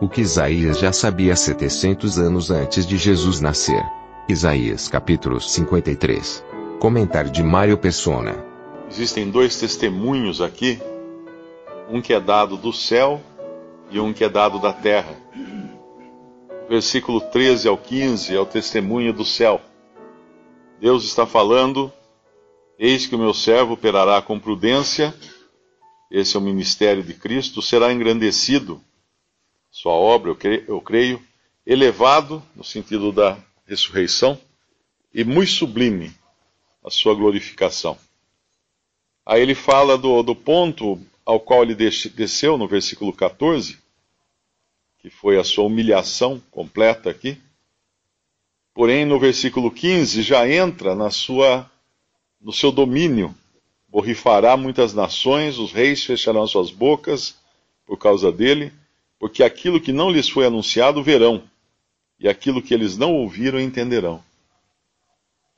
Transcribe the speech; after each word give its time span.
O 0.00 0.08
que 0.08 0.22
Isaías 0.22 0.78
já 0.78 0.94
sabia 0.94 1.36
700 1.36 2.18
anos 2.18 2.50
antes 2.50 2.86
de 2.86 2.96
Jesus 2.96 3.38
nascer. 3.38 3.84
Isaías 4.26 4.88
capítulo 4.88 5.38
53. 5.38 6.42
Comentário 6.78 7.30
de 7.30 7.42
Mário 7.42 7.76
Persona. 7.76 8.42
Existem 8.90 9.30
dois 9.30 9.60
testemunhos 9.60 10.40
aqui, 10.40 10.80
um 11.90 12.00
que 12.00 12.14
é 12.14 12.18
dado 12.18 12.56
do 12.56 12.72
céu 12.72 13.20
e 13.90 14.00
um 14.00 14.10
que 14.10 14.24
é 14.24 14.30
dado 14.30 14.58
da 14.58 14.72
terra. 14.72 15.14
Versículo 16.66 17.20
13 17.20 17.68
ao 17.68 17.76
15 17.76 18.34
é 18.34 18.40
o 18.40 18.46
testemunho 18.46 19.12
do 19.12 19.26
céu. 19.26 19.60
Deus 20.80 21.04
está 21.04 21.26
falando: 21.26 21.92
Eis 22.78 23.06
que 23.06 23.14
o 23.14 23.18
meu 23.18 23.34
servo 23.34 23.74
operará 23.74 24.22
com 24.22 24.40
prudência, 24.40 25.14
esse 26.10 26.36
é 26.36 26.40
o 26.40 26.42
ministério 26.42 27.02
de 27.02 27.12
Cristo, 27.12 27.60
será 27.60 27.92
engrandecido, 27.92 28.80
sua 29.70 29.92
obra, 29.92 30.30
eu 30.30 30.36
creio, 30.36 30.64
eu 30.66 30.80
creio 30.80 31.22
elevado, 31.66 32.42
no 32.56 32.64
sentido 32.64 33.12
da 33.12 33.38
ressurreição, 33.66 34.38
e 35.14 35.24
muito 35.24 35.50
sublime 35.50 36.12
a 36.84 36.90
sua 36.90 37.14
glorificação. 37.14 37.96
Aí 39.24 39.42
ele 39.42 39.54
fala 39.54 39.96
do, 39.96 40.22
do 40.22 40.34
ponto 40.34 41.00
ao 41.24 41.38
qual 41.38 41.62
ele 41.62 41.74
desceu 41.74 42.58
no 42.58 42.66
versículo 42.66 43.12
14, 43.12 43.78
que 44.98 45.08
foi 45.08 45.38
a 45.38 45.44
sua 45.44 45.64
humilhação 45.64 46.42
completa 46.50 47.10
aqui. 47.10 47.38
Porém, 48.74 49.04
no 49.04 49.18
versículo 49.18 49.70
15 49.70 50.22
já 50.22 50.48
entra 50.48 50.94
na 50.94 51.10
sua 51.10 51.70
no 52.40 52.52
seu 52.52 52.72
domínio. 52.72 53.34
Borrifará 53.88 54.56
muitas 54.56 54.94
nações, 54.94 55.58
os 55.58 55.72
reis 55.72 56.04
fecharão 56.04 56.46
suas 56.46 56.70
bocas 56.70 57.36
por 57.84 57.98
causa 57.98 58.32
dele, 58.32 58.72
porque 59.20 59.44
aquilo 59.44 59.78
que 59.78 59.92
não 59.92 60.10
lhes 60.10 60.30
foi 60.30 60.46
anunciado 60.46 61.02
verão, 61.02 61.44
e 62.18 62.26
aquilo 62.26 62.62
que 62.62 62.72
eles 62.72 62.96
não 62.96 63.12
ouviram 63.12 63.60
entenderão. 63.60 64.24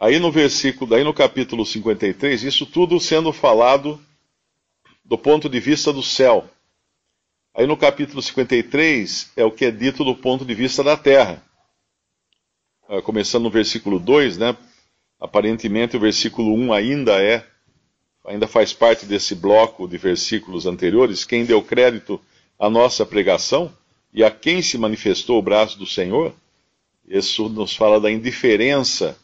Aí 0.01 0.19
no 0.19 0.33
versículo, 0.33 0.91
daí 0.91 1.05
no 1.05 1.15
capítulo 1.15 1.65
53, 1.65 2.43
isso 2.43 2.67
tudo 2.67 2.99
sendo 2.99 3.33
falado 3.33 4.05
do 5.05 5.17
ponto 5.17 5.49
de 5.49 5.61
vista 5.61 5.93
do 5.93 6.03
céu. 6.03 6.51
Aí 7.55 7.65
no 7.65 7.77
capítulo 7.77 8.21
53 8.21 9.31
é 9.37 9.45
o 9.45 9.53
que 9.53 9.67
é 9.67 9.71
dito 9.71 10.03
do 10.03 10.17
ponto 10.17 10.45
de 10.45 10.55
vista 10.55 10.83
da 10.83 10.97
terra. 10.97 11.41
Ah, 12.89 13.01
começando 13.01 13.45
no 13.45 13.51
versículo 13.51 14.01
2, 14.01 14.39
né? 14.39 14.57
Aparentemente 15.21 15.97
o 15.97 16.01
versículo 16.01 16.53
1 16.53 16.73
ainda 16.73 17.23
é, 17.23 17.47
ainda 18.27 18.49
faz 18.49 18.73
parte 18.73 19.07
desse 19.07 19.37
bloco 19.37 19.87
de 19.87 19.99
versículos 19.99 20.67
anteriores. 20.67 21.25
Quem 21.25 21.45
deu 21.45 21.63
crédito 21.63 22.21
à 22.63 22.71
nossa 22.71 23.05
pregação 23.05 23.77
e 24.15 24.23
a 24.23 24.31
quem 24.31 24.63
se 24.63 24.79
manifestou 24.79 25.37
o 25.37 25.43
braço 25.43 25.77
do 25.77 25.85
Senhor, 25.85 26.33
isso 27.05 27.49
nos 27.49 27.75
fala 27.75 28.01
da 28.01 28.09
indiferença 28.09 29.19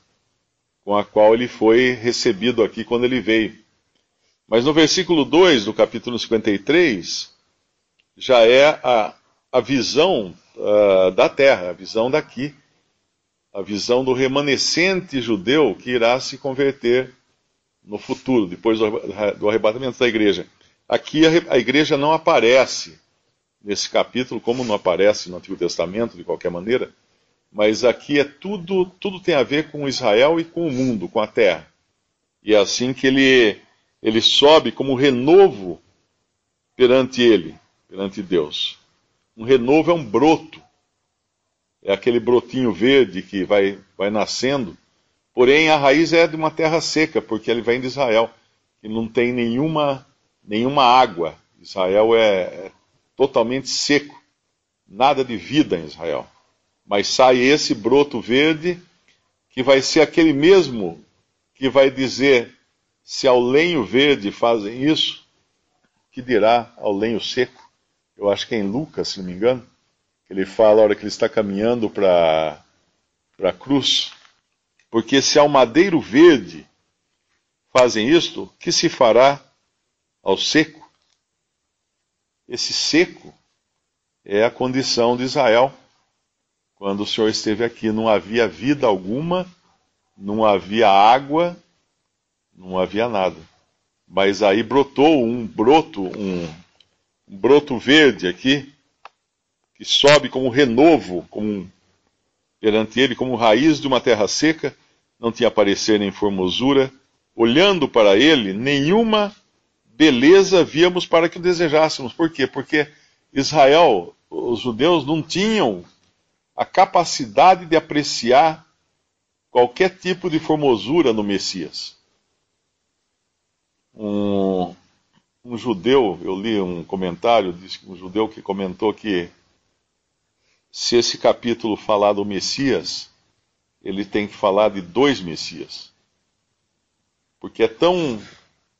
com 0.84 0.96
a 0.96 1.04
qual 1.04 1.34
ele 1.34 1.46
foi 1.46 1.92
recebido 1.92 2.64
aqui 2.64 2.82
quando 2.82 3.04
ele 3.04 3.20
veio. 3.20 3.56
Mas 4.48 4.64
no 4.64 4.72
versículo 4.72 5.24
2 5.24 5.66
do 5.66 5.72
capítulo 5.72 6.18
53, 6.18 7.30
já 8.16 8.40
é 8.40 8.70
a, 8.82 9.14
a 9.52 9.60
visão 9.60 10.34
uh, 10.56 11.12
da 11.12 11.28
terra, 11.28 11.70
a 11.70 11.72
visão 11.72 12.10
daqui, 12.10 12.52
a 13.54 13.62
visão 13.62 14.04
do 14.04 14.12
remanescente 14.12 15.20
judeu 15.20 15.76
que 15.76 15.90
irá 15.90 16.18
se 16.18 16.38
converter 16.38 17.14
no 17.84 17.98
futuro, 17.98 18.48
depois 18.48 18.80
do, 18.80 18.90
do 19.38 19.48
arrebatamento 19.48 19.96
da 19.96 20.08
igreja. 20.08 20.44
Aqui 20.88 21.24
a, 21.24 21.54
a 21.54 21.56
igreja 21.58 21.96
não 21.96 22.10
aparece 22.12 22.98
nesse 23.62 23.88
capítulo, 23.88 24.40
como 24.40 24.64
não 24.64 24.74
aparece 24.74 25.30
no 25.30 25.36
Antigo 25.36 25.56
Testamento, 25.56 26.16
de 26.16 26.24
qualquer 26.24 26.50
maneira, 26.50 26.90
mas 27.50 27.84
aqui 27.84 28.20
é 28.20 28.24
tudo, 28.24 28.86
tudo 29.00 29.20
tem 29.20 29.34
a 29.34 29.42
ver 29.42 29.70
com 29.70 29.88
Israel 29.88 30.38
e 30.38 30.44
com 30.44 30.66
o 30.66 30.72
mundo, 30.72 31.08
com 31.08 31.20
a 31.20 31.26
terra. 31.26 31.66
E 32.42 32.54
é 32.54 32.58
assim 32.58 32.92
que 32.92 33.06
ele 33.06 33.60
ele 34.02 34.20
sobe 34.20 34.70
como 34.70 34.94
renovo 34.94 35.80
perante 36.76 37.20
ele, 37.20 37.56
perante 37.88 38.22
Deus. 38.22 38.78
Um 39.36 39.44
renovo 39.44 39.90
é 39.90 39.94
um 39.94 40.04
broto, 40.04 40.62
é 41.82 41.92
aquele 41.92 42.20
brotinho 42.20 42.72
verde 42.72 43.22
que 43.22 43.44
vai, 43.44 43.78
vai 43.96 44.10
nascendo, 44.10 44.76
porém 45.34 45.68
a 45.68 45.76
raiz 45.76 46.12
é 46.12 46.26
de 46.26 46.36
uma 46.36 46.50
terra 46.50 46.80
seca, 46.80 47.20
porque 47.20 47.50
ele 47.50 47.60
vem 47.60 47.80
de 47.80 47.88
Israel, 47.88 48.30
que 48.80 48.88
não 48.88 49.08
tem 49.08 49.32
nenhuma, 49.32 50.06
nenhuma 50.44 50.84
água. 50.84 51.36
Israel 51.60 52.14
é, 52.14 52.42
é 52.42 52.72
totalmente 53.18 53.68
seco, 53.68 54.16
nada 54.86 55.24
de 55.24 55.36
vida 55.36 55.76
em 55.76 55.84
Israel. 55.84 56.24
Mas 56.86 57.08
sai 57.08 57.38
esse 57.38 57.74
broto 57.74 58.20
verde, 58.20 58.80
que 59.50 59.60
vai 59.60 59.82
ser 59.82 60.02
aquele 60.02 60.32
mesmo 60.32 61.04
que 61.52 61.68
vai 61.68 61.90
dizer 61.90 62.56
se 63.02 63.26
ao 63.26 63.40
lenho 63.40 63.84
verde 63.84 64.30
fazem 64.30 64.84
isso, 64.84 65.26
que 66.12 66.22
dirá 66.22 66.72
ao 66.76 66.96
lenho 66.96 67.20
seco? 67.20 67.68
Eu 68.16 68.30
acho 68.30 68.46
que 68.46 68.54
é 68.54 68.58
em 68.58 68.70
Lucas, 68.70 69.08
se 69.08 69.18
não 69.18 69.26
me 69.26 69.32
engano, 69.32 69.66
ele 70.30 70.46
fala 70.46 70.80
a 70.80 70.84
hora 70.84 70.94
que 70.94 71.00
ele 71.02 71.08
está 71.08 71.28
caminhando 71.28 71.90
para 71.90 72.62
a 73.42 73.52
cruz. 73.52 74.12
Porque 74.88 75.20
se 75.20 75.40
ao 75.40 75.48
madeiro 75.48 76.00
verde 76.00 76.64
fazem 77.72 78.08
isto, 78.08 78.48
que 78.60 78.70
se 78.70 78.88
fará 78.88 79.40
ao 80.22 80.38
seco? 80.38 80.77
Esse 82.48 82.72
seco 82.72 83.34
é 84.24 84.42
a 84.42 84.50
condição 84.50 85.16
de 85.16 85.22
Israel. 85.22 85.70
Quando 86.76 87.02
o 87.02 87.06
Senhor 87.06 87.28
esteve 87.28 87.62
aqui, 87.62 87.92
não 87.92 88.08
havia 88.08 88.48
vida 88.48 88.86
alguma, 88.86 89.46
não 90.16 90.44
havia 90.44 90.88
água, 90.88 91.56
não 92.56 92.78
havia 92.78 93.06
nada. 93.08 93.36
Mas 94.06 94.42
aí 94.42 94.62
brotou 94.62 95.22
um 95.22 95.46
broto, 95.46 96.02
um, 96.02 96.44
um 97.28 97.36
broto 97.36 97.76
verde 97.78 98.26
aqui, 98.26 98.72
que 99.74 99.84
sobe 99.84 100.30
como 100.30 100.48
renovo, 100.48 101.26
como 101.28 101.70
perante 102.58 102.98
ele, 102.98 103.14
como 103.14 103.36
raiz 103.36 103.78
de 103.78 103.86
uma 103.86 104.00
terra 104.00 104.26
seca, 104.26 104.74
não 105.20 105.30
tinha 105.30 105.50
parecer 105.50 106.00
nem 106.00 106.10
formosura. 106.10 106.90
Olhando 107.34 107.86
para 107.86 108.16
ele, 108.16 108.52
nenhuma 108.52 109.34
beleza 109.98 110.64
víamos 110.64 111.04
para 111.04 111.28
que 111.28 111.36
o 111.36 111.42
desejássemos. 111.42 112.14
Por 112.14 112.30
quê? 112.30 112.46
Porque 112.46 112.88
Israel, 113.32 114.14
os 114.30 114.60
judeus 114.60 115.04
não 115.04 115.20
tinham 115.22 115.84
a 116.56 116.64
capacidade 116.64 117.66
de 117.66 117.76
apreciar 117.76 118.66
qualquer 119.50 119.90
tipo 119.90 120.30
de 120.30 120.38
formosura 120.38 121.12
no 121.12 121.22
Messias 121.22 121.98
um, 123.98 124.74
um 125.44 125.58
judeu, 125.58 126.18
eu 126.22 126.40
li 126.40 126.60
um 126.60 126.84
comentário, 126.84 127.56
um 127.86 127.96
judeu 127.96 128.28
que 128.28 128.40
comentou 128.40 128.94
que 128.94 129.28
se 130.70 130.96
esse 130.96 131.18
capítulo 131.18 131.76
falar 131.76 132.12
do 132.12 132.24
Messias, 132.24 133.10
ele 133.82 134.04
tem 134.04 134.28
que 134.28 134.34
falar 134.34 134.70
de 134.70 134.80
dois 134.80 135.20
Messias. 135.20 135.92
Porque 137.40 137.64
é 137.64 137.68
tão, 137.68 138.22